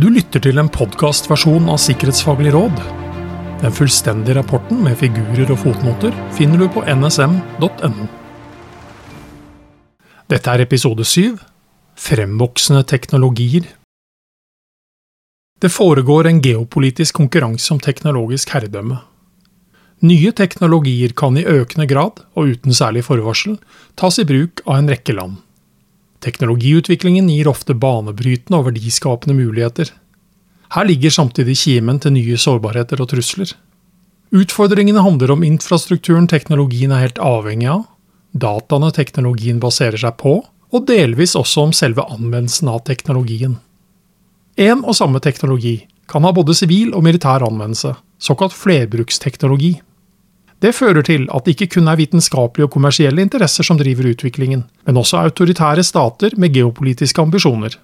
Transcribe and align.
Du 0.00 0.06
lytter 0.08 0.40
til 0.40 0.56
en 0.56 0.68
podkastversjon 0.72 1.66
av 1.68 1.76
Sikkerhetsfaglig 1.82 2.54
råd. 2.54 2.78
Den 3.60 3.74
fullstendige 3.76 4.38
rapporten 4.38 4.78
med 4.80 4.94
figurer 4.96 5.50
og 5.52 5.58
fotnoter 5.60 6.14
finner 6.32 6.62
du 6.62 6.70
på 6.72 6.80
nsm.no. 6.88 8.06
Dette 10.32 10.54
er 10.54 10.64
episode 10.64 11.04
syv 11.04 11.42
Fremvoksende 12.00 12.80
teknologier. 12.88 13.66
Det 15.60 15.68
foregår 15.68 16.30
en 16.30 16.40
geopolitisk 16.40 17.20
konkurranse 17.20 17.68
om 17.74 17.82
teknologisk 17.84 18.54
herredømme. 18.56 19.02
Nye 20.00 20.32
teknologier 20.32 21.12
kan 21.12 21.36
i 21.36 21.44
økende 21.44 21.84
grad, 21.84 22.24
og 22.32 22.56
uten 22.56 22.72
særlig 22.72 23.04
forvarsel, 23.04 23.60
tas 24.00 24.16
i 24.16 24.24
bruk 24.24 24.64
av 24.64 24.80
en 24.80 24.92
rekke 24.96 25.20
land. 25.20 25.36
Teknologiutviklingen 26.20 27.30
gir 27.32 27.48
ofte 27.48 27.74
banebrytende 27.74 28.58
og 28.60 28.68
verdiskapende 28.68 29.36
muligheter. 29.38 29.90
Her 30.74 30.86
ligger 30.86 31.10
samtidig 31.10 31.56
kimen 31.62 31.98
til 31.98 32.14
nye 32.14 32.36
sårbarheter 32.38 33.00
og 33.02 33.10
trusler. 33.10 33.54
Utfordringene 34.30 35.02
handler 35.02 35.32
om 35.34 35.42
infrastrukturen 35.42 36.28
teknologien 36.30 36.92
er 36.94 37.06
helt 37.06 37.18
avhengig 37.18 37.70
av, 37.72 37.86
dataene 38.30 38.92
teknologien 38.94 39.58
baserer 39.62 39.98
seg 39.98 40.14
på, 40.20 40.36
og 40.70 40.86
delvis 40.86 41.34
også 41.34 41.66
om 41.66 41.72
selve 41.74 42.04
anvendelsen 42.06 42.70
av 42.70 42.84
teknologien. 42.86 43.56
En 44.60 44.84
og 44.84 44.94
samme 44.94 45.18
teknologi 45.24 45.80
kan 46.10 46.22
ha 46.26 46.30
både 46.34 46.54
sivil 46.54 46.92
og 46.94 47.02
militær 47.06 47.42
anvendelse, 47.46 47.96
såkalt 48.22 48.54
flerbruksteknologi. 48.54 49.78
Det 50.60 50.74
fører 50.76 51.04
til 51.06 51.24
at 51.32 51.46
det 51.46 51.54
ikke 51.56 51.78
kun 51.78 51.88
er 51.88 51.96
vitenskapelige 51.96 52.68
og 52.68 52.74
kommersielle 52.74 53.22
interesser 53.24 53.64
som 53.64 53.78
driver 53.80 54.10
utviklingen, 54.10 54.66
men 54.86 55.00
også 55.00 55.22
autoritære 55.22 55.84
stater 55.86 56.36
med 56.36 56.52
geopolitiske 56.52 57.22
ambisjoner. 57.22 57.78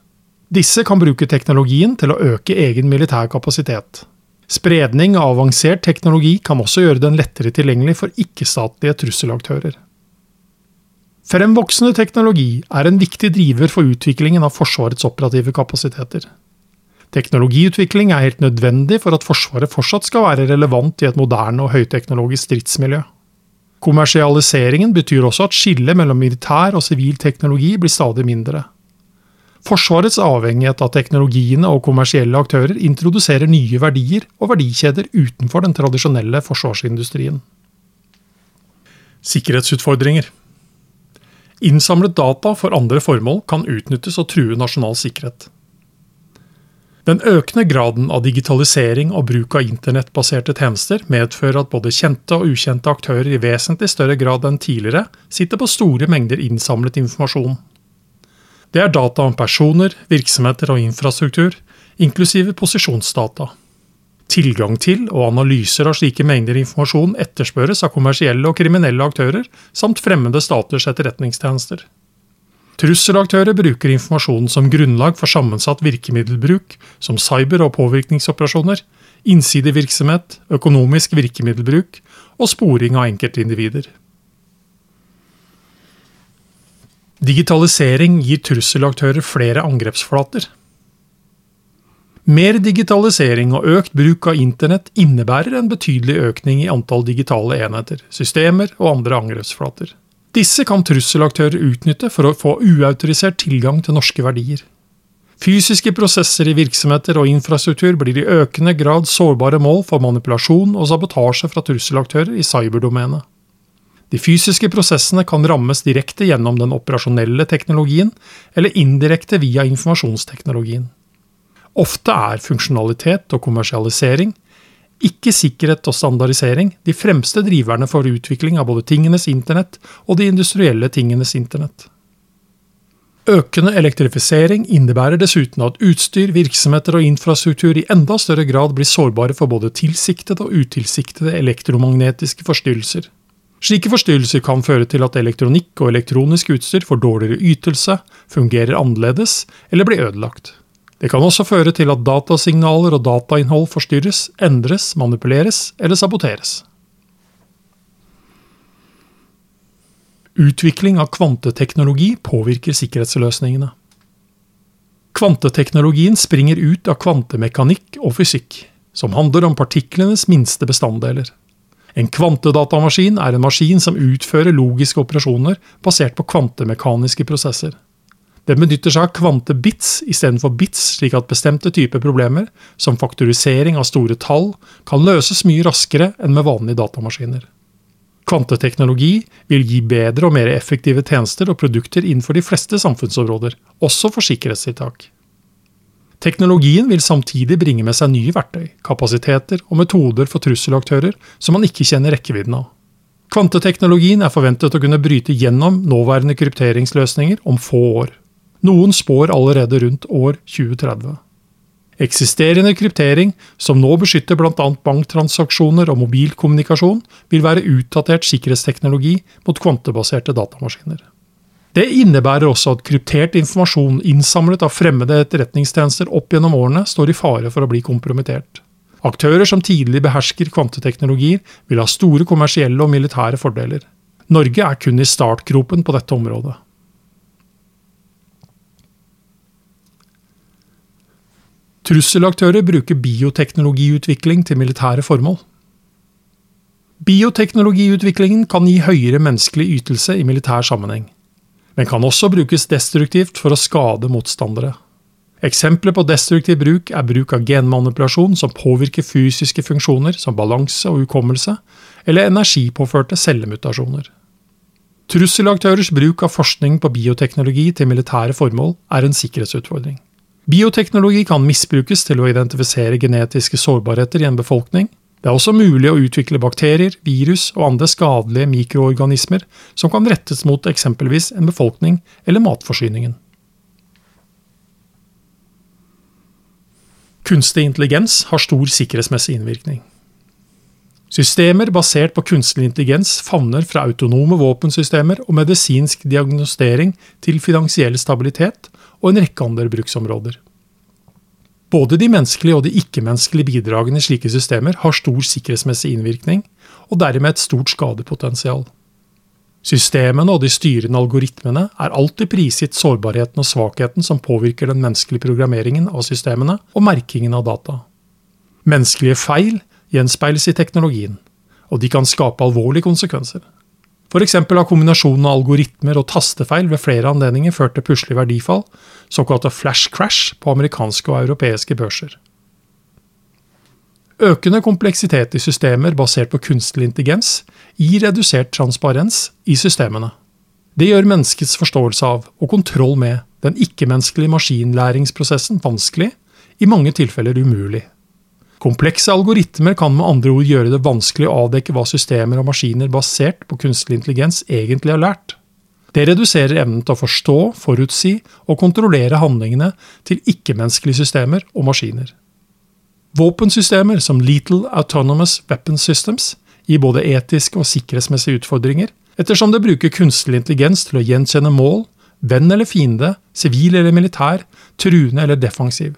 Disse 0.53 0.85
kan 0.87 1.01
bruke 1.01 1.27
teknologien 1.27 1.97
til 1.97 2.13
å 2.13 2.21
øke 2.35 2.55
egen 2.67 2.91
militær 2.93 3.31
kapasitet. 3.33 4.05
Spredning 4.47 5.17
av 5.19 5.33
avansert 5.33 5.83
teknologi 5.83 6.37
kan 6.39 6.61
også 6.63 6.85
gjøre 6.85 7.03
den 7.03 7.17
lettere 7.19 7.51
tilgjengelig 7.51 7.97
for 7.99 8.13
ikke-statlige 8.21 9.01
trusselaktører. 9.03 9.75
Fremvoksende 11.27 11.97
teknologi 11.97 12.61
er 12.71 12.87
en 12.87 13.01
viktig 13.01 13.33
driver 13.35 13.73
for 13.73 13.89
utviklingen 13.91 14.45
av 14.47 14.55
Forsvarets 14.55 15.09
operative 15.09 15.51
kapasiteter. 15.57 16.29
Teknologiutvikling 17.17 18.11
er 18.13 18.27
helt 18.27 18.43
nødvendig 18.45 19.01
for 19.01 19.17
at 19.17 19.25
Forsvaret 19.25 19.73
fortsatt 19.73 20.05
skal 20.05 20.27
være 20.27 20.51
relevant 20.51 21.01
i 21.01 21.09
et 21.09 21.17
moderne 21.17 21.65
og 21.65 21.73
høyteknologisk 21.73 22.51
stridsmiljø. 22.51 23.01
Kommersialiseringen 23.81 24.93
betyr 24.93 25.25
også 25.25 25.47
at 25.49 25.57
skillet 25.57 25.97
mellom 25.97 26.19
militær 26.21 26.77
og 26.77 26.85
sivil 26.85 27.17
teknologi 27.21 27.77
blir 27.81 27.93
stadig 27.93 28.27
mindre. 28.29 28.67
Forsvarets 29.67 30.19
avhengighet 30.23 30.83
av 30.85 30.93
teknologiene 30.95 31.69
og 31.73 31.83
kommersielle 31.89 32.39
aktører 32.39 32.77
introduserer 32.77 33.49
nye 33.51 33.81
verdier 33.83 34.29
og 34.39 34.53
verdikjeder 34.53 35.09
utenfor 35.17 35.65
den 35.65 35.75
tradisjonelle 35.75 36.43
forsvarsindustrien. 36.45 37.41
Sikkerhetsutfordringer 39.27 40.29
Innsamlet 41.67 42.13
data 42.15 42.53
for 42.55 42.77
andre 42.77 43.01
formål 43.01 43.41
kan 43.49 43.65
utnyttes 43.65 44.21
og 44.21 44.29
true 44.29 44.59
nasjonal 44.61 44.95
sikkerhet. 45.01 45.49
Den 47.07 47.21
økende 47.23 47.63
graden 47.71 48.09
av 48.11 48.25
digitalisering 48.25 49.13
og 49.15 49.29
bruk 49.29 49.55
av 49.55 49.69
internettbaserte 49.69 50.57
tjenester 50.59 51.05
medfører 51.13 51.61
at 51.61 51.71
både 51.71 51.93
kjente 51.95 52.35
og 52.35 52.51
ukjente 52.51 52.91
aktører 52.91 53.29
i 53.31 53.39
vesentlig 53.39 53.93
større 53.93 54.17
grad 54.19 54.47
enn 54.49 54.59
tidligere 54.59 55.05
sitter 55.31 55.61
på 55.61 55.69
store 55.71 56.09
mengder 56.11 56.43
innsamlet 56.43 56.99
informasjon. 56.99 57.55
Det 58.75 58.83
er 58.83 58.91
data 58.91 59.23
om 59.23 59.37
personer, 59.39 59.95
virksomheter 60.11 60.73
og 60.75 60.83
infrastruktur, 60.83 61.55
inklusive 62.03 62.57
posisjonsdata. 62.59 63.53
Tilgang 64.27 64.75
til 64.83 65.07
og 65.13 65.29
analyser 65.29 65.87
av 65.87 65.95
slike 66.01 66.27
mengder 66.27 66.59
informasjon 66.59 67.15
etterspørres 67.23 67.85
av 67.87 67.95
kommersielle 67.95 68.51
og 68.51 68.59
kriminelle 68.59 69.07
aktører, 69.07 69.47
samt 69.71 70.03
fremmede 70.03 70.43
staters 70.43 70.89
etterretningstjenester. 70.91 71.87
Trusselaktører 72.77 73.57
bruker 73.57 73.93
informasjonen 73.95 74.51
som 74.53 74.69
grunnlag 74.73 75.17
for 75.17 75.31
sammensatt 75.31 75.81
virkemiddelbruk, 75.85 76.77
som 77.01 77.17
cyber- 77.17 77.65
og 77.65 77.73
påvirkningsoperasjoner, 77.79 78.83
innsidevirksomhet, 79.27 80.41
økonomisk 80.53 81.17
virkemiddelbruk 81.17 82.03
og 82.37 82.53
sporing 82.53 82.99
av 82.99 83.09
enkeltindivider. 83.09 83.89
Digitalisering 87.25 88.21
gir 88.21 88.43
trusselaktører 88.45 89.25
flere 89.25 89.65
angrepsflater. 89.65 90.51
Mer 92.27 92.59
digitalisering 92.61 93.55
og 93.55 93.65
økt 93.71 93.93
bruk 93.97 94.27
av 94.29 94.37
internett 94.37 94.91
innebærer 94.99 95.55
en 95.57 95.71
betydelig 95.71 96.19
økning 96.29 96.65
i 96.65 96.69
antall 96.69 97.07
digitale 97.07 97.57
enheter, 97.63 98.03
systemer 98.11 98.75
og 98.77 98.99
andre 98.99 99.23
angrepsflater. 99.23 99.95
Disse 100.37 100.67
kan 100.69 100.83
trusselaktører 100.85 101.57
utnytte 101.57 102.11
for 102.13 102.29
å 102.29 102.35
få 102.37 102.59
uautorisert 102.61 103.39
tilgang 103.41 103.79
til 103.85 103.97
norske 103.97 104.21
verdier. 104.25 104.61
Fysiske 105.41 105.93
prosesser 105.97 106.49
i 106.49 106.57
virksomheter 106.57 107.17
og 107.21 107.29
infrastruktur 107.29 107.97
blir 108.01 108.21
i 108.21 108.27
økende 108.43 108.73
grad 108.77 109.09
sårbare 109.09 109.61
mål 109.61 109.83
for 109.89 110.01
manipulasjon 110.05 110.77
og 110.77 110.89
sabotasje 110.89 111.49
fra 111.53 111.65
trusselaktører 111.65 112.37
i 112.37 112.45
cyberdomenet. 112.45 113.25
De 114.13 114.21
fysiske 114.23 114.69
prosessene 114.71 115.25
kan 115.27 115.45
rammes 115.45 115.83
direkte 115.83 116.29
gjennom 116.29 116.61
den 116.61 116.73
operasjonelle 116.77 117.45
teknologien, 117.51 118.13
eller 118.55 118.77
indirekte 118.79 119.41
via 119.43 119.65
informasjonsteknologien. 119.67 120.87
Ofte 121.77 122.13
er 122.13 122.45
funksjonalitet 122.45 123.35
og 123.37 123.43
kommersialisering 123.45 124.33
ikke 125.05 125.33
sikkerhet 125.35 125.87
og 125.91 125.95
standardisering 125.97 126.73
de 126.87 126.95
fremste 126.97 127.43
driverne 127.45 127.89
for 127.91 128.07
utvikling 128.09 128.57
av 128.61 128.69
både 128.71 128.87
tingenes 128.89 129.29
internett 129.29 129.77
og 130.07 130.17
de 130.21 130.31
industrielle 130.31 130.89
tingenes 130.93 131.35
internett. 131.37 131.89
Økende 133.27 133.73
elektrifisering 133.75 134.69
innebærer 134.71 135.19
dessuten 135.19 135.65
at 135.67 135.81
utstyr, 135.83 136.31
virksomheter 136.31 136.95
og 136.95 137.03
infrastruktur 137.03 137.75
i 137.75 137.83
enda 137.91 138.15
større 138.23 138.45
grad 138.47 138.77
blir 138.77 138.87
sårbare 138.87 139.35
for 139.35 139.51
både 139.51 139.73
tilsiktede 139.75 140.47
og 140.47 140.55
utilsiktede 140.55 141.35
elektromagnetiske 141.35 142.47
forstyrrelser. 142.47 143.09
Slike 143.67 143.91
forstyrrelser 143.91 144.45
kan 144.47 144.63
føre 144.63 144.87
til 144.87 145.03
at 145.03 145.17
elektronikk 145.19 145.83
og 145.83 145.91
elektronisk 145.91 146.53
utstyr 146.55 146.87
får 146.87 147.03
dårligere 147.03 147.41
ytelse, 147.41 147.99
fungerer 148.31 148.79
annerledes 148.79 149.41
eller 149.73 149.89
blir 149.89 150.07
ødelagt. 150.07 150.55
Det 151.01 151.11
kan 151.13 151.21
også 151.21 151.45
føre 151.45 151.75
til 151.77 151.91
at 151.93 152.05
datasignaler 152.07 152.97
og 152.97 153.05
datainnhold 153.05 153.69
forstyrres, 153.69 154.31
endres, 154.41 154.95
manipuleres 154.97 155.75
eller 155.79 155.99
saboteres. 155.99 156.63
Utvikling 160.37 160.99
av 161.01 161.11
kvanteteknologi 161.13 162.15
påvirker 162.21 162.77
sikkerhetsløsningene. 162.77 163.71
Kvanteteknologien 165.17 166.17
springer 166.17 166.61
ut 166.61 166.89
av 166.93 166.99
kvantemekanikk 167.01 167.97
og 168.05 168.19
fysikk, 168.19 168.67
som 168.93 169.17
handler 169.17 169.47
om 169.49 169.57
partiklenes 169.57 170.27
minste 170.29 170.69
bestanddeler. 170.69 171.31
En 171.97 172.09
kvantedatamaskin 172.13 173.17
er 173.17 173.33
en 173.33 173.45
maskin 173.45 173.81
som 173.81 173.97
utfører 173.97 174.53
logiske 174.53 175.01
operasjoner 175.01 175.57
basert 175.85 176.17
på 176.19 176.27
kvantemekaniske 176.29 177.25
prosesser. 177.25 177.73
Den 178.47 178.63
benytter 178.63 178.95
seg 178.95 179.09
av 179.09 179.15
kvantebits 179.17 180.05
istedenfor 180.07 180.53
bits, 180.55 180.83
slik 181.01 181.17
at 181.19 181.27
bestemte 181.31 181.73
typer 181.75 182.03
problemer, 182.03 182.47
som 182.79 182.99
faktorisering 182.99 183.79
av 183.79 183.89
store 183.89 184.15
tall, 184.23 184.53
kan 184.87 185.03
løses 185.03 185.43
mye 185.49 185.65
raskere 185.67 186.13
enn 186.23 186.35
med 186.37 186.47
vanlige 186.47 186.79
datamaskiner. 186.79 187.43
Kvanteteknologi 188.27 189.21
vil 189.51 189.67
gi 189.67 189.81
bedre 189.87 190.29
og 190.29 190.35
mer 190.35 190.51
effektive 190.51 191.03
tjenester 191.07 191.51
og 191.51 191.59
produkter 191.61 192.07
innenfor 192.07 192.35
de 192.39 192.43
fleste 192.43 192.79
samfunnsområder, 192.83 193.55
også 193.83 194.11
for 194.15 194.27
sikkerhetstiltak. 194.27 195.09
Teknologien 196.23 196.89
vil 196.91 197.03
samtidig 197.03 197.59
bringe 197.61 197.85
med 197.87 197.95
seg 197.95 198.11
nye 198.15 198.33
verktøy, 198.35 198.71
kapasiteter 198.87 199.61
og 199.69 199.83
metoder 199.83 200.31
for 200.31 200.43
trusselaktører 200.43 201.15
som 201.39 201.59
man 201.59 201.67
ikke 201.67 201.87
kjenner 201.87 202.15
rekkevidden 202.17 202.57
av. 202.57 202.71
Kvanteteknologien 203.35 204.23
er 204.23 204.33
forventet 204.33 204.75
å 204.75 204.81
kunne 204.81 205.03
bryte 205.03 205.35
gjennom 205.35 205.83
nåværende 205.87 206.39
krypteringsløsninger 206.39 207.43
om 207.45 207.59
få 207.61 207.83
år. 208.07 208.15
Noen 208.65 208.93
spår 208.97 209.33
allerede 209.35 209.81
rundt 209.83 210.07
år 210.09 210.39
2030. 210.49 211.17
Eksisterende 211.97 212.75
kryptering, 212.77 213.33
som 213.57 213.81
nå 213.81 213.95
beskytter 213.97 214.37
bl.a. 214.37 214.69
banktransaksjoner 214.85 215.89
og 215.89 216.03
mobilkommunikasjon, 216.03 217.01
vil 217.33 217.45
være 217.45 217.65
utdatert 217.65 218.27
sikkerhetsteknologi 218.29 219.17
mot 219.49 219.61
kvantebaserte 219.61 220.37
datamaskiner. 220.37 221.01
Det 221.77 221.85
innebærer 221.93 222.49
også 222.49 222.77
at 222.77 222.85
kryptert 222.89 223.35
informasjon 223.37 223.99
innsamlet 224.09 224.63
av 224.65 224.73
fremmede 224.73 225.19
etterretningstjenester 225.25 226.09
opp 226.09 226.33
gjennom 226.33 226.57
årene 226.57 226.87
står 226.89 227.13
i 227.13 227.17
fare 227.17 227.53
for 227.53 227.65
å 227.65 227.69
bli 227.69 227.83
kompromittert. 227.85 228.63
Aktører 229.05 229.45
som 229.49 229.61
tidlig 229.65 230.01
behersker 230.05 230.49
kvanteteknologier, 230.53 231.43
vil 231.69 231.81
ha 231.81 231.89
store 231.89 232.25
kommersielle 232.29 232.81
og 232.81 232.93
militære 232.93 233.41
fordeler. 233.41 233.85
Norge 234.33 234.65
er 234.65 234.81
kun 234.81 235.01
i 235.01 235.07
startgropen 235.07 235.85
på 235.87 235.95
dette 235.95 236.17
området. 236.17 236.57
Trusselaktører 241.87 242.65
bruker 242.67 242.99
bioteknologiutvikling 242.99 244.41
til 244.47 244.59
militære 244.59 245.05
formål. 245.07 245.37
Bioteknologiutviklingen 247.07 248.47
kan 248.51 248.67
gi 248.67 248.81
høyere 248.83 249.21
menneskelig 249.23 249.69
ytelse 249.77 250.17
i 250.19 250.25
militær 250.27 250.67
sammenheng, 250.67 251.05
men 251.77 251.87
kan 251.87 252.03
også 252.03 252.33
brukes 252.33 252.67
destruktivt 252.67 253.39
for 253.39 253.55
å 253.55 253.61
skade 253.61 254.11
motstandere. 254.11 254.73
Eksempler 255.47 255.95
på 255.95 256.03
destruktiv 256.09 256.59
bruk 256.59 256.91
er 256.91 257.05
bruk 257.07 257.35
av 257.37 257.45
genmanipulasjon 257.47 258.35
som 258.41 258.55
påvirker 258.57 259.05
fysiske 259.07 259.63
funksjoner 259.63 260.17
som 260.19 260.35
balanse 260.35 260.89
og 260.91 261.05
hukommelse, 261.05 261.55
eller 262.09 262.33
energipåførte 262.33 263.19
cellemutasjoner. 263.21 264.09
Trusselaktørers 265.13 265.93
bruk 265.95 266.25
av 266.27 266.35
forskning 266.35 266.81
på 266.83 266.91
bioteknologi 266.97 267.69
til 267.77 267.93
militære 267.93 268.35
formål 268.35 268.75
er 268.91 269.07
en 269.07 269.15
sikkerhetsutfordring. 269.15 270.01
Bioteknologi 270.47 271.25
kan 271.27 271.43
misbrukes 271.43 272.05
til 272.07 272.21
å 272.23 272.29
identifisere 272.31 273.01
genetiske 273.03 273.59
sårbarheter 273.59 274.23
i 274.23 274.29
en 274.29 274.37
befolkning. 274.39 274.87
Det 275.19 275.33
er 275.33 275.35
også 275.35 275.51
mulig 275.57 275.91
å 275.91 275.99
utvikle 275.99 276.39
bakterier, 276.39 276.95
virus 277.03 277.49
og 277.57 277.65
andre 277.73 277.89
skadelige 277.91 278.47
mikroorganismer 278.53 279.43
som 279.75 279.91
kan 279.91 280.07
rettes 280.07 280.45
mot 280.47 280.69
eksempelvis 280.71 281.33
en 281.35 281.51
befolkning 281.51 281.99
eller 282.31 282.45
matforsyningen. 282.45 283.17
Kunstig 287.27 287.67
intelligens 287.67 288.21
har 288.31 288.39
stor 288.39 288.71
sikkerhetsmessig 288.71 289.35
innvirkning. 289.41 289.81
Systemer 291.11 291.73
basert 291.75 292.15
på 292.15 292.23
kunstig 292.29 292.69
intelligens 292.69 293.17
favner 293.27 293.67
fra 293.67 293.83
autonome 293.89 294.39
våpensystemer 294.39 295.25
og 295.27 295.35
medisinsk 295.41 296.07
diagnostering 296.07 296.95
til 297.25 297.43
finansiell 297.43 297.99
stabilitet 297.99 298.71
og 299.03 299.11
en 299.11 299.23
rekke 299.23 299.45
andre 299.45 299.69
bruksområder. 299.73 300.39
Både 301.71 301.99
de 301.99 302.09
menneskelige 302.09 302.57
og 302.57 302.63
de 302.65 302.73
ikke-menneskelige 302.79 303.51
bidragene 303.51 303.99
i 303.99 304.05
slike 304.05 304.31
systemer 304.31 304.79
har 304.83 304.95
stor 304.95 305.19
sikkerhetsmessig 305.27 305.93
innvirkning, 305.97 306.45
og 306.91 307.01
dermed 307.03 307.35
et 307.35 307.43
stort 307.43 307.73
skadepotensial. 307.73 308.63
Systemene 309.67 310.31
og 310.31 310.45
de 310.45 310.51
styrende 310.53 310.99
algoritmene 311.01 311.65
er 311.83 311.95
alltid 311.99 312.31
prisgitt 312.31 312.77
sårbarheten 312.79 313.43
og 313.43 313.49
svakheten 313.49 314.05
som 314.07 314.23
påvirker 314.23 314.71
den 314.71 314.79
menneskelige 314.85 315.25
programmeringen 315.27 315.89
av 315.91 316.07
systemene 316.07 316.61
og 316.73 316.87
merkingen 316.87 317.35
av 317.35 317.49
data. 317.49 317.81
Menneskelige 318.63 319.19
feil 319.19 319.59
gjenspeiles 319.95 320.47
i 320.47 320.55
teknologien, 320.55 321.19
og 321.71 321.83
de 321.83 321.91
kan 321.91 322.07
skape 322.07 322.47
alvorlige 322.47 322.87
konsekvenser. 322.87 323.43
F.eks. 324.13 324.37
har 324.39 324.69
kombinasjonen 324.69 325.27
av 325.27 325.41
algoritmer 325.41 325.99
og 325.99 326.07
tastefeil 326.13 326.71
ved 326.71 326.81
flere 326.83 327.11
anledninger 327.11 327.55
ført 327.55 327.75
til 327.75 327.85
plutselig 327.87 328.17
verdifall, 328.19 328.63
såkalte 329.11 329.51
flash 329.51 329.91
crash, 329.91 330.37
på 330.41 330.55
amerikanske 330.55 331.11
og 331.13 331.25
europeiske 331.25 331.75
børser. 331.75 332.15
Økende 334.23 334.63
kompleksitet 334.65 335.35
i 335.37 335.43
systemer 335.43 335.93
basert 335.99 336.31
på 336.33 336.41
kunstig 336.41 336.87
intelligens 336.87 337.43
gir 337.77 338.01
redusert 338.07 338.55
transparens 338.55 339.33
i 339.45 339.59
systemene. 339.61 340.15
Det 340.77 340.89
gjør 340.89 341.09
menneskets 341.09 341.57
forståelse 341.61 342.07
av, 342.07 342.31
og 342.41 342.51
kontroll 342.53 342.97
med, 343.01 343.19
den 343.45 343.59
ikke-menneskelige 343.61 344.33
maskinlæringsprosessen 344.33 345.61
vanskelig, 345.65 346.13
i 346.61 346.67
mange 346.69 346.95
tilfeller 346.97 347.37
umulig. 347.37 347.83
Komplekse 348.63 349.13
algoritmer 349.13 349.75
kan 349.77 349.93
med 349.97 350.07
andre 350.07 350.33
ord 350.33 350.49
gjøre 350.49 350.73
det 350.73 350.85
vanskelig 350.85 351.29
å 351.29 351.41
avdekke 351.45 351.75
hva 351.77 351.85
systemer 351.89 352.41
og 352.41 352.49
maskiner 352.49 352.89
basert 352.93 353.45
på 353.51 353.59
kunstig 353.67 353.99
intelligens 353.99 354.43
egentlig 354.49 354.95
har 354.95 355.03
lært. 355.03 355.37
Det 355.97 356.07
reduserer 356.09 356.61
evnen 356.61 356.83
til 356.85 356.93
å 356.93 357.01
forstå, 357.01 357.37
forutsi 357.57 358.19
og 358.49 358.59
kontrollere 358.61 359.21
handlingene 359.21 359.71
til 360.09 360.21
ikke-menneskelige 360.29 361.01
systemer 361.03 361.45
og 361.57 361.69
maskiner. 361.69 362.11
Våpensystemer 363.17 364.01
som 364.05 364.21
Lethal 364.21 364.67
Autonomous 364.77 365.39
Weapon 365.49 365.81
Systems 365.81 366.35
gir 366.69 366.83
både 366.85 367.05
etiske 367.07 367.57
og 367.61 367.69
sikkerhetsmessige 367.69 368.43
utfordringer, 368.43 368.91
ettersom 369.17 369.53
det 369.53 369.63
bruker 369.65 369.93
kunstig 369.93 370.37
intelligens 370.37 370.85
til 370.89 371.01
å 371.01 371.05
gjenkjenne 371.05 371.53
mål, 371.55 371.87
venn 372.21 372.53
eller 372.53 372.69
fiende, 372.69 373.15
sivil 373.33 373.77
eller 373.79 373.95
militær, 373.97 374.45
truende 374.81 375.25
eller 375.25 375.41
defensiv. 375.41 375.95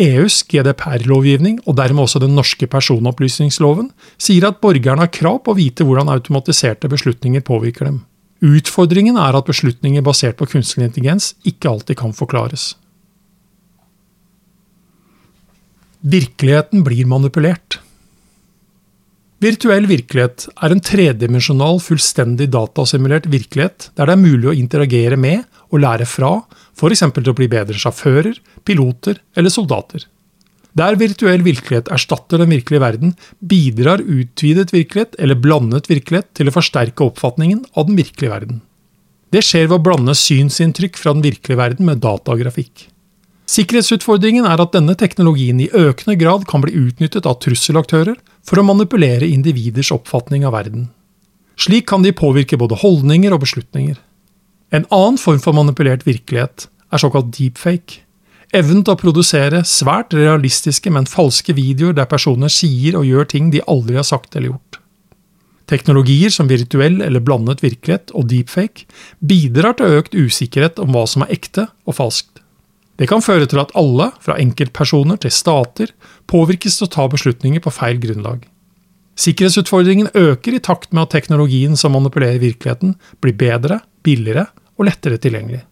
EUs 0.00 0.40
GDPR-lovgivning, 0.48 1.58
og 1.68 1.76
dermed 1.76 2.06
også 2.06 2.22
den 2.22 2.32
norske 2.36 2.66
personopplysningsloven, 2.70 3.90
sier 4.20 4.48
at 4.48 4.60
borgerne 4.62 5.04
har 5.04 5.12
krav 5.12 5.42
på 5.44 5.52
å 5.52 5.58
vite 5.58 5.84
hvordan 5.84 6.08
automatiserte 6.12 6.88
beslutninger 6.88 7.44
påvirker 7.44 7.90
dem. 7.90 8.00
Utfordringen 8.40 9.18
er 9.20 9.36
at 9.36 9.48
beslutninger 9.48 10.04
basert 10.04 10.38
på 10.40 10.48
kunstig 10.48 10.86
intelligens 10.86 11.34
ikke 11.44 11.68
alltid 11.68 12.00
kan 12.00 12.16
forklares. 12.16 12.72
Virkeligheten 16.00 16.80
blir 16.86 17.04
manipulert. 17.04 17.82
Virtuell 19.40 19.86
virkelighet 19.88 20.50
er 20.60 20.72
en 20.74 20.82
tredimensjonal, 20.84 21.78
fullstendig 21.80 22.50
datasimulert 22.52 23.24
virkelighet 23.32 23.86
der 23.96 24.10
det 24.10 24.12
er 24.12 24.20
mulig 24.20 24.50
å 24.50 24.56
interagere 24.56 25.16
med 25.16 25.46
og 25.72 25.80
lære 25.80 26.04
fra, 26.04 26.42
f.eks. 26.76 27.06
til 27.16 27.30
å 27.32 27.36
bli 27.38 27.48
bedre 27.48 27.78
sjåfører, 27.80 28.36
piloter 28.68 29.22
eller 29.32 29.54
soldater. 29.54 30.04
Der 30.76 30.98
virtuell 31.00 31.40
virkelighet 31.42 31.88
erstatter 31.90 32.42
den 32.42 32.52
virkelige 32.52 32.84
verden, 32.84 33.16
bidrar 33.40 34.04
utvidet 34.04 34.74
virkelighet 34.74 35.16
eller 35.18 35.40
blandet 35.40 35.88
virkelighet 35.88 36.28
til 36.36 36.50
å 36.50 36.54
forsterke 36.54 37.08
oppfatningen 37.08 37.64
av 37.72 37.88
den 37.88 37.96
virkelige 37.98 38.34
verden. 38.34 38.60
Det 39.32 39.40
skjer 39.46 39.70
ved 39.70 39.78
å 39.78 39.84
blande 39.88 40.14
synsinntrykk 40.18 41.00
fra 41.00 41.16
den 41.16 41.24
virkelige 41.24 41.58
verden 41.58 41.88
med 41.88 42.04
datagrafikk. 42.04 42.90
Sikkerhetsutfordringen 43.50 44.46
er 44.46 44.60
at 44.62 44.76
denne 44.76 44.94
teknologien 44.98 45.58
i 45.58 45.70
økende 45.74 46.14
grad 46.20 46.44
kan 46.50 46.62
bli 46.62 46.74
utnyttet 46.78 47.26
av 47.26 47.40
trusselaktører 47.42 48.18
for 48.46 48.60
å 48.60 48.66
manipulere 48.66 49.26
individers 49.26 49.90
oppfatning 49.94 50.44
av 50.46 50.54
verden. 50.54 50.84
Slik 51.58 51.88
kan 51.90 52.04
de 52.04 52.12
påvirke 52.14 52.58
både 52.60 52.78
holdninger 52.78 53.34
og 53.34 53.42
beslutninger. 53.42 53.96
En 54.70 54.86
annen 54.94 55.18
form 55.18 55.40
for 55.42 55.56
manipulert 55.56 56.06
virkelighet 56.06 56.68
er 56.94 57.02
såkalt 57.02 57.32
deepfake. 57.34 58.04
Evnen 58.54 58.84
til 58.86 58.94
å 58.94 59.00
produsere 59.00 59.64
svært 59.66 60.14
realistiske, 60.14 60.90
men 60.90 61.10
falske 61.10 61.54
videoer 61.54 61.96
der 61.98 62.08
personer 62.10 62.50
sier 62.50 62.98
og 62.98 63.06
gjør 63.06 63.28
ting 63.30 63.50
de 63.50 63.64
aldri 63.70 63.98
har 63.98 64.06
sagt 64.06 64.36
eller 64.36 64.52
gjort. 64.52 64.78
Teknologier 65.70 66.30
som 66.34 66.50
virtuell 66.50 66.98
eller 67.02 67.22
blandet 67.22 67.62
virkelighet 67.62 68.14
og 68.14 68.30
deepfake 68.30 68.86
bidrar 69.22 69.76
til 69.78 69.98
økt 69.98 70.14
usikkerhet 70.14 70.78
om 70.82 70.94
hva 70.94 71.04
som 71.10 71.26
er 71.26 71.34
ekte 71.34 71.66
og 71.86 71.98
falskt. 71.98 72.42
Det 73.00 73.08
kan 73.08 73.24
føre 73.24 73.48
til 73.48 73.62
at 73.62 73.72
alle, 73.80 74.10
fra 74.20 74.36
enkeltpersoner 74.36 75.16
til 75.22 75.32
stater, 75.32 75.94
påvirkes 76.28 76.76
til 76.76 76.84
å 76.84 76.92
ta 76.92 77.06
beslutninger 77.08 77.62
på 77.64 77.72
feil 77.72 77.96
grunnlag. 78.02 78.44
Sikkerhetsutfordringen 79.20 80.12
øker 80.16 80.56
i 80.56 80.60
takt 80.60 80.92
med 80.92 81.06
at 81.06 81.14
teknologien 81.16 81.76
som 81.80 81.96
manipulerer 81.96 82.40
virkeligheten, 82.42 82.94
blir 83.24 83.36
bedre, 83.40 83.80
billigere 84.04 84.46
og 84.76 84.86
lettere 84.88 85.20
tilgjengelig. 85.20 85.62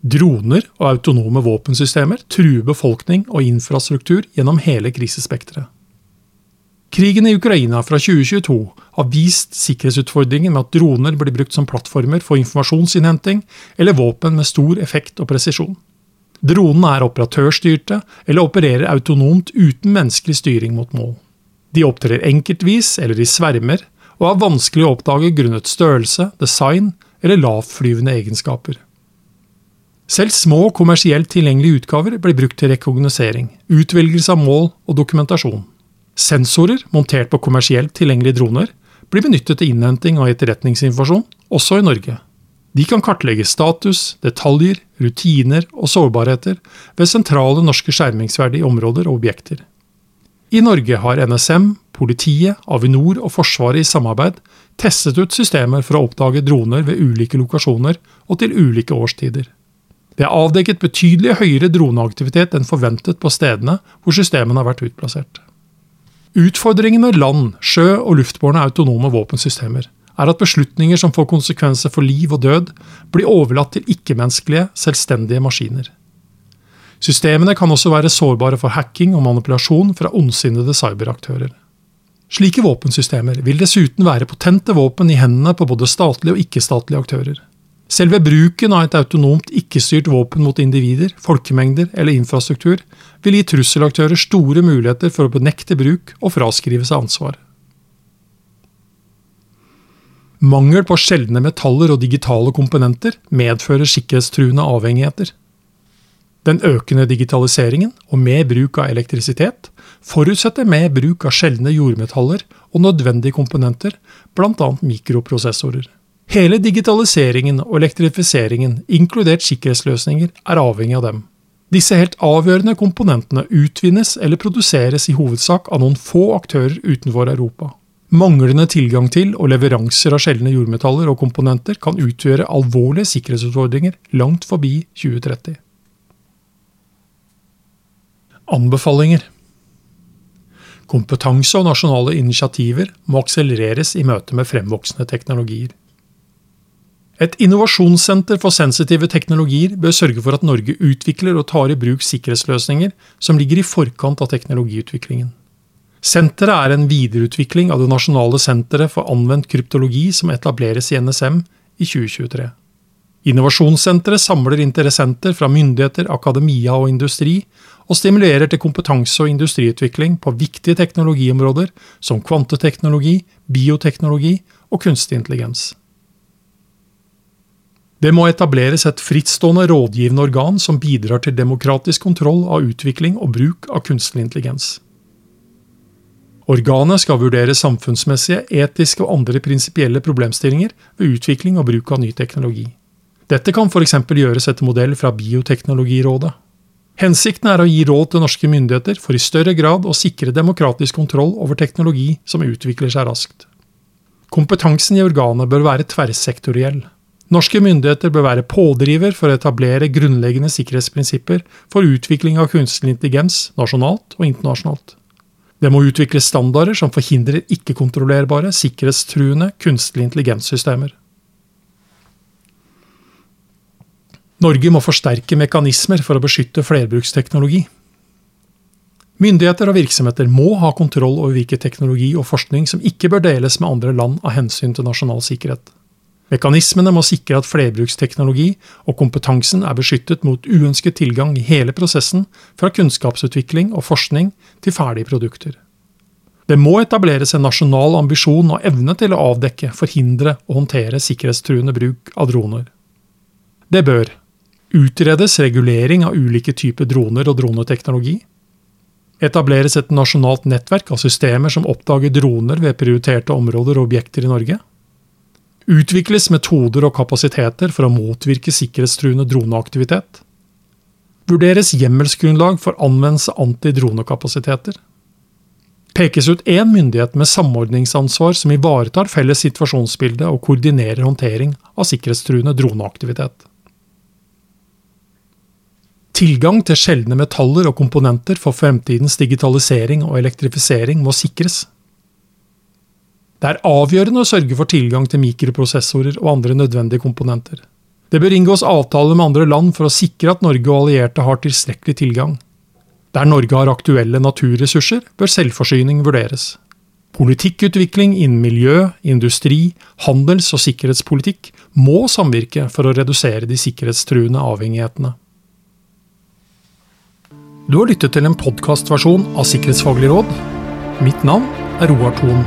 Droner 0.00 0.64
og 0.78 0.86
autonome 0.94 1.42
våpensystemer 1.44 2.22
truer 2.32 2.62
befolkning 2.64 3.26
og 3.28 3.44
infrastruktur 3.44 4.24
gjennom 4.38 4.62
hele 4.62 4.94
krisespekteret. 4.94 5.66
Krigen 6.90 7.26
i 7.26 7.36
Ukraina 7.36 7.82
fra 7.86 7.98
2022 7.98 8.72
har 8.92 9.10
vist 9.12 9.54
sikkerhetsutfordringen 9.54 10.52
med 10.52 10.64
at 10.64 10.72
droner 10.74 11.14
blir 11.14 11.30
brukt 11.36 11.54
som 11.54 11.68
plattformer 11.70 12.18
for 12.24 12.40
informasjonsinnhenting 12.40 13.44
eller 13.78 13.94
våpen 13.94 14.34
med 14.34 14.48
stor 14.48 14.80
effekt 14.82 15.22
og 15.22 15.30
presisjon. 15.30 15.76
Dronene 16.42 16.96
er 16.96 17.06
operatørstyrte 17.06 18.00
eller 18.26 18.42
opererer 18.42 18.88
autonomt 18.90 19.54
uten 19.54 19.94
menneskelig 19.94 20.40
styring 20.40 20.74
mot 20.74 20.90
mål. 20.96 21.14
De 21.70 21.86
opptrer 21.86 22.26
enkeltvis 22.26 22.96
eller 22.98 23.20
i 23.22 23.28
svermer, 23.28 23.84
og 24.18 24.26
er 24.32 24.42
vanskelig 24.42 24.84
å 24.84 24.94
oppdage 24.96 25.30
grunnet 25.36 25.70
størrelse, 25.70 26.32
design 26.42 26.92
eller 27.22 27.38
lavtflyvende 27.38 28.18
egenskaper. 28.18 28.80
Selv 30.10 30.34
små 30.34 30.64
kommersielt 30.74 31.30
tilgjengelige 31.30 31.84
utgaver 31.84 32.18
blir 32.18 32.34
brukt 32.34 32.58
til 32.58 32.72
rekognosering, 32.74 33.52
utvelgelse 33.70 34.34
av 34.34 34.42
mål 34.42 34.72
og 34.90 34.96
dokumentasjon. 34.98 35.62
Sensorer 36.20 36.82
montert 36.92 37.30
på 37.32 37.40
kommersielt 37.40 37.94
tilgjengelige 37.96 38.36
droner 38.40 38.72
blir 39.10 39.24
benyttet 39.24 39.60
til 39.60 39.72
innhenting 39.72 40.18
av 40.20 40.28
etterretningsinformasjon, 40.30 41.24
også 41.48 41.80
i 41.80 41.86
Norge. 41.86 42.18
De 42.76 42.84
kan 42.86 43.02
kartlegge 43.02 43.46
status, 43.48 44.16
detaljer, 44.22 44.78
rutiner 45.02 45.64
og 45.72 45.90
sårbarheter 45.90 46.60
ved 46.98 47.10
sentrale 47.10 47.64
norske 47.66 47.94
skjermingsverdige 47.94 48.66
områder 48.68 49.08
og 49.08 49.18
objekter. 49.18 49.64
I 50.54 50.62
Norge 50.66 50.98
har 51.02 51.22
NSM, 51.30 51.72
politiet, 51.94 52.58
Avinor 52.70 53.18
og 53.22 53.32
Forsvaret 53.34 53.82
i 53.82 53.86
samarbeid 53.86 54.38
testet 54.80 55.18
ut 55.18 55.34
systemer 55.34 55.82
for 55.86 55.98
å 55.98 56.04
oppdage 56.06 56.44
droner 56.46 56.84
ved 56.86 57.00
ulike 57.00 57.38
lokasjoner 57.40 57.98
og 58.28 58.40
til 58.42 58.54
ulike 58.54 58.94
årstider. 58.94 59.48
Det 60.18 60.26
er 60.26 60.34
avdekket 60.36 60.82
betydelig 60.82 61.38
høyere 61.40 61.70
droneaktivitet 61.72 62.54
enn 62.54 62.66
forventet 62.68 63.22
på 63.22 63.30
stedene 63.32 63.78
hvor 64.02 64.14
systemene 64.14 64.60
har 64.60 64.68
vært 64.68 64.84
utplassert. 64.90 65.40
Utfordringen 66.38 67.02
med 67.02 67.16
land, 67.18 67.56
sjø 67.58 67.96
og 67.98 68.20
luftbårne 68.20 68.62
autonome 68.62 69.10
våpensystemer 69.10 69.88
er 70.20 70.30
at 70.30 70.38
beslutninger 70.38 70.98
som 71.00 71.12
får 71.14 71.26
konsekvenser 71.30 71.90
for 71.90 72.06
liv 72.06 72.32
og 72.36 72.42
død, 72.44 72.70
blir 73.10 73.30
overlatt 73.30 73.72
til 73.74 73.86
ikke-menneskelige, 73.88 74.68
selvstendige 74.76 75.40
maskiner. 75.42 75.88
Systemene 77.00 77.54
kan 77.56 77.72
også 77.72 77.90
være 77.90 78.12
sårbare 78.12 78.58
for 78.60 78.74
hacking 78.76 79.14
og 79.16 79.24
manipulasjon 79.24 79.94
fra 79.96 80.12
ondsinnede 80.12 80.74
cyberaktører. 80.76 81.48
Slike 82.30 82.62
våpensystemer 82.62 83.40
vil 83.42 83.58
dessuten 83.58 84.04
være 84.06 84.28
potente 84.28 84.76
våpen 84.76 85.10
i 85.10 85.18
hendene 85.18 85.56
på 85.56 85.66
både 85.66 85.88
statlige 85.88 86.36
og 86.36 86.42
ikke-statlige 86.44 87.00
aktører. 87.00 87.40
Selve 87.90 88.20
bruken 88.22 88.70
av 88.70 88.84
et 88.86 88.94
autonomt 88.94 89.48
ikke-styrt 89.50 90.06
våpen 90.12 90.44
mot 90.46 90.58
individer, 90.62 91.10
folkemengder 91.18 91.88
eller 91.90 92.14
infrastruktur 92.14 92.84
vil 93.24 93.36
gi 93.36 93.46
trusselaktører 93.50 94.18
store 94.18 94.62
muligheter 94.62 95.10
for 95.10 95.26
å 95.26 95.32
benekte 95.34 95.74
bruk 95.78 96.14
og 96.20 96.36
fraskrive 96.36 96.86
seg 96.86 97.02
ansvar. 97.02 97.34
Mangel 100.40 100.86
på 100.88 100.96
sjeldne 100.96 101.42
metaller 101.44 101.90
og 101.92 102.00
digitale 102.00 102.54
komponenter 102.56 103.18
medfører 103.34 103.90
sikkerhetstruende 103.90 104.64
avhengigheter. 104.64 105.34
Den 106.48 106.62
økende 106.64 107.04
digitaliseringen 107.10 107.90
og 108.08 108.22
mer 108.22 108.46
bruk 108.48 108.78
av 108.80 108.94
elektrisitet 108.94 109.68
forutsetter 110.00 110.64
mer 110.64 110.88
bruk 110.94 111.26
av 111.28 111.34
sjeldne 111.36 111.74
jordmetaller 111.74 112.46
og 112.70 112.84
nødvendige 112.86 113.36
komponenter, 113.36 113.98
bl.a. 114.38 114.70
mikroprosessorer. 114.80 115.90
Hele 116.30 116.60
digitaliseringen 116.62 117.56
og 117.64 117.80
elektrifiseringen, 117.80 118.84
inkludert 118.86 119.42
sikkerhetsløsninger, 119.42 120.28
er 120.46 120.60
avhengig 120.62 120.94
av 121.00 121.02
dem. 121.08 121.24
Disse 121.74 121.96
helt 121.98 122.14
avgjørende 122.22 122.76
komponentene 122.78 123.42
utvinnes 123.50 124.12
eller 124.14 124.38
produseres 124.38 125.08
i 125.10 125.14
hovedsak 125.16 125.66
av 125.74 125.82
noen 125.82 125.96
få 125.98 126.28
aktører 126.36 126.76
utenfor 126.86 127.32
Europa. 127.32 127.72
Manglende 128.14 128.68
tilgang 128.70 129.08
til 129.10 129.32
og 129.38 129.50
leveranser 129.50 130.14
av 130.14 130.22
sjeldne 130.22 130.54
jordmetaller 130.54 131.10
og 131.10 131.18
komponenter 131.18 131.78
kan 131.82 131.98
utgjøre 131.98 132.46
alvorlige 132.46 133.10
sikkerhetsutfordringer 133.10 133.98
langt 134.18 134.46
forbi 134.46 134.84
2030. 135.02 135.58
Anbefalinger 138.54 139.26
Kompetanse 140.90 141.58
og 141.58 141.66
nasjonale 141.66 142.16
initiativer 142.18 142.90
må 143.06 143.22
akselereres 143.22 143.94
i 143.98 144.06
møte 144.06 144.34
med 144.34 144.46
fremvoksende 144.50 145.06
teknologier. 145.10 145.70
Et 147.20 147.34
innovasjonssenter 147.44 148.38
for 148.40 148.54
sensitive 148.54 149.04
teknologier 149.12 149.74
bør 149.76 149.92
sørge 149.92 150.22
for 150.24 150.38
at 150.38 150.44
Norge 150.46 150.72
utvikler 150.80 151.36
og 151.36 151.50
tar 151.50 151.68
i 151.68 151.76
bruk 151.76 152.00
sikkerhetsløsninger 152.00 152.94
som 153.20 153.36
ligger 153.36 153.60
i 153.60 153.66
forkant 153.66 154.22
av 154.24 154.30
teknologiutviklingen. 154.32 155.28
Senteret 156.00 156.54
er 156.56 156.72
en 156.72 156.86
videreutvikling 156.88 157.68
av 157.74 157.82
det 157.82 157.90
nasjonale 157.92 158.40
senteret 158.40 158.94
for 158.94 159.10
anvendt 159.12 159.50
kryptologi 159.52 160.06
som 160.16 160.32
etableres 160.32 160.88
i 160.94 160.96
NSM 160.96 161.42
i 161.76 161.84
2023. 161.84 162.46
Innovasjonssenteret 163.28 164.22
samler 164.22 164.62
interessenter 164.64 165.34
fra 165.36 165.50
myndigheter, 165.52 166.08
akademia 166.08 166.72
og 166.72 166.88
industri, 166.88 167.42
og 167.84 167.98
stimulerer 168.00 168.48
til 168.48 168.62
kompetanse- 168.62 169.26
og 169.26 169.28
industriutvikling 169.28 170.16
på 170.24 170.32
viktige 170.40 170.78
teknologiområder 170.78 171.68
som 172.00 172.22
kvanteteknologi, 172.24 173.18
bioteknologi 173.44 174.38
og 174.70 174.80
kunstig 174.86 175.20
intelligens. 175.20 175.74
Det 178.00 178.14
må 178.16 178.24
etableres 178.30 178.86
et 178.88 179.00
frittstående 179.04 179.66
rådgivende 179.68 180.24
organ 180.24 180.58
som 180.58 180.78
bidrar 180.80 181.20
til 181.24 181.36
demokratisk 181.36 182.06
kontroll 182.06 182.46
av 182.48 182.64
utvikling 182.64 183.18
og 183.20 183.34
bruk 183.36 183.68
av 183.68 183.84
kunstig 183.84 184.22
intelligens. 184.24 184.78
Organet 186.50 187.04
skal 187.04 187.20
vurdere 187.20 187.54
samfunnsmessige, 187.54 188.46
etiske 188.50 189.04
og 189.04 189.12
andre 189.18 189.42
prinsipielle 189.44 190.00
problemstillinger 190.02 190.72
ved 190.98 191.18
utvikling 191.18 191.60
og 191.60 191.68
bruk 191.68 191.92
av 191.92 192.00
ny 192.02 192.10
teknologi. 192.16 192.64
Dette 193.30 193.52
kan 193.54 193.68
f.eks. 193.70 193.94
gjøres 194.08 194.48
etter 194.50 194.66
modell 194.66 194.96
fra 194.98 195.12
Bioteknologirådet. 195.14 196.32
Hensikten 197.00 197.52
er 197.52 197.62
å 197.62 197.68
gi 197.68 197.84
råd 197.86 198.10
til 198.12 198.24
norske 198.24 198.48
myndigheter 198.50 198.98
for 199.00 199.16
i 199.16 199.22
større 199.22 199.54
grad 199.54 199.86
å 199.86 199.94
sikre 199.96 200.34
demokratisk 200.34 200.96
kontroll 200.98 201.36
over 201.38 201.56
teknologi 201.60 202.16
som 202.28 202.42
utvikler 202.42 202.90
seg 202.92 203.06
raskt. 203.06 203.46
Kompetansen 204.32 204.98
i 204.98 205.04
organet 205.04 205.48
bør 205.52 205.68
være 205.68 205.86
tverrsektoriell. 205.88 206.82
Norske 207.30 207.60
myndigheter 207.62 208.10
bør 208.10 208.24
være 208.26 208.46
pådriver 208.50 209.14
for 209.14 209.30
å 209.30 209.36
etablere 209.38 209.90
grunnleggende 209.94 210.50
sikkerhetsprinsipper 210.50 211.44
for 211.70 211.86
utvikling 211.86 212.40
av 212.42 212.50
kunstig 212.50 212.90
intelligens 212.90 213.52
nasjonalt 213.60 214.16
og 214.18 214.26
internasjonalt. 214.26 214.96
Det 215.60 215.70
må 215.70 215.84
utvikles 215.86 216.26
standarder 216.32 216.74
som 216.74 216.90
forhindrer 216.90 217.44
ikke-kontrollerbare, 217.52 218.50
sikkerhetstruende 218.56 219.52
kunstig 219.62 220.02
intelligenssystemer. 220.08 220.94
Norge 224.40 224.72
må 224.72 224.80
forsterke 224.80 225.36
mekanismer 225.36 226.00
for 226.02 226.16
å 226.16 226.24
beskytte 226.24 226.64
flerbruksteknologi. 226.64 227.66
Myndigheter 229.20 229.68
og 229.68 229.76
virksomheter 229.76 230.30
må 230.32 230.54
ha 230.62 230.72
kontroll 230.72 231.18
over 231.20 231.36
hvilken 231.36 231.60
teknologi 231.60 232.14
og 232.16 232.24
forskning 232.26 232.64
som 232.66 232.80
ikke 232.80 233.12
bør 233.12 233.26
deles 233.28 233.60
med 233.60 233.68
andre 233.68 233.92
land 233.92 234.16
av 234.24 234.32
hensyn 234.32 234.72
til 234.74 234.88
nasjonal 234.88 235.20
sikkerhet. 235.22 235.68
Mekanismene 236.30 236.92
må 236.94 237.02
sikre 237.02 237.40
at 237.40 237.48
flerbruksteknologi 237.48 238.52
og 238.86 238.96
kompetansen 239.00 239.64
er 239.66 239.74
beskyttet 239.78 240.22
mot 240.26 240.46
uønsket 240.46 241.00
tilgang 241.00 241.34
i 241.38 241.42
hele 241.42 241.74
prosessen, 241.74 242.28
fra 242.58 242.70
kunnskapsutvikling 242.70 243.72
og 243.74 243.88
forskning 243.88 244.30
til 244.62 244.76
ferdige 244.76 245.10
produkter. 245.10 245.56
Det 246.50 246.58
må 246.58 246.80
etableres 246.82 247.34
en 247.34 247.44
nasjonal 247.46 247.96
ambisjon 247.98 248.54
og 248.56 248.64
evne 248.66 248.94
til 248.98 249.14
å 249.14 249.20
avdekke, 249.32 249.72
forhindre 249.74 250.36
og 250.48 250.62
håndtere 250.62 251.02
sikkerhetstruende 251.02 251.74
bruk 251.74 252.10
av 252.16 252.30
droner. 252.30 252.64
Det 253.70 253.84
bør 253.86 254.10
utredes 254.74 255.38
regulering 255.42 256.06
av 256.06 256.14
ulike 256.14 256.54
typer 256.54 256.86
droner 256.90 257.30
og 257.30 257.38
droneteknologi, 257.38 258.16
etableres 259.20 259.76
et 259.76 259.90
nasjonalt 259.94 260.46
nettverk 260.48 260.90
av 260.94 261.02
systemer 261.02 261.52
som 261.52 261.66
oppdager 261.68 262.12
droner 262.14 262.62
ved 262.62 262.78
prioriterte 262.80 263.34
områder 263.34 263.78
og 263.78 263.90
objekter 263.90 264.26
i 264.26 264.30
Norge, 264.30 264.58
Utvikles 265.70 266.26
metoder 266.34 266.82
og 266.88 266.96
kapasiteter 266.96 267.70
for 267.70 267.86
å 267.86 267.92
motvirke 267.94 268.50
sikkerhetstruende 268.50 269.26
droneaktivitet. 269.30 270.24
Vurderes 271.30 271.70
hjemmelsgrunnlag 271.78 272.58
for 272.58 272.74
anvendelse 272.82 273.36
antidronekapasiteter. 273.38 274.74
Pekes 275.94 276.28
ut 276.30 276.42
én 276.48 276.72
myndighet 276.72 277.14
med 277.18 277.28
samordningsansvar 277.28 278.34
som 278.38 278.50
ivaretar 278.54 279.10
felles 279.10 279.42
situasjonsbilde 279.44 280.26
og 280.26 280.40
koordinerer 280.46 281.04
håndtering 281.06 281.54
av 281.76 281.86
sikkerhetstruende 281.86 282.54
droneaktivitet. 282.58 283.46
Tilgang 286.20 286.64
til 286.66 286.76
sjeldne 286.76 287.16
metaller 287.16 287.70
og 287.70 287.78
komponenter 287.78 288.38
for 288.40 288.56
fremtidens 288.56 289.14
digitalisering 289.22 290.02
og 290.04 290.18
elektrifisering 290.18 291.00
må 291.04 291.14
sikres. 291.16 291.62
Det 293.40 293.48
er 293.48 293.60
avgjørende 293.64 294.20
å 294.20 294.28
sørge 294.28 294.56
for 294.56 294.68
tilgang 294.68 295.06
til 295.08 295.22
mikroprosessorer 295.22 296.18
og 296.20 296.34
andre 296.34 296.56
nødvendige 296.58 297.00
komponenter. 297.00 297.62
Det 298.12 298.20
bør 298.20 298.34
inngås 298.36 298.64
avtaler 298.66 299.16
med 299.16 299.30
andre 299.30 299.46
land 299.48 299.72
for 299.76 299.86
å 299.86 299.92
sikre 299.94 300.34
at 300.34 300.42
Norge 300.44 300.66
og 300.68 300.84
allierte 300.84 301.24
har 301.24 301.40
tilstrekkelig 301.40 301.96
tilgang. 302.02 302.34
Der 303.16 303.26
Norge 303.26 303.56
har 303.56 303.70
aktuelle 303.70 304.20
naturressurser, 304.22 305.00
bør 305.16 305.30
selvforsyning 305.30 306.04
vurderes. 306.06 306.58
Politikkutvikling 307.16 308.12
innen 308.18 308.42
miljø, 308.42 308.90
industri, 309.02 309.72
handels- 310.06 310.52
og 310.54 310.62
sikkerhetspolitikk 310.62 311.50
må 311.74 312.04
samvirke 312.12 312.68
for 312.70 312.86
å 312.86 312.94
redusere 312.94 313.48
de 313.50 313.58
sikkerhetstruende 313.58 314.42
avhengighetene. 314.52 315.14
Du 317.70 317.78
har 317.78 317.90
lyttet 317.90 318.14
til 318.14 318.26
en 318.26 318.34
podkastversjon 318.34 319.28
av 319.38 319.46
Sikkerhetsfaglig 319.46 320.10
råd. 320.10 320.32
Mitt 321.06 321.22
navn 321.26 321.46
er 321.78 321.92
Roar 321.92 322.16
Thon. 322.18 322.42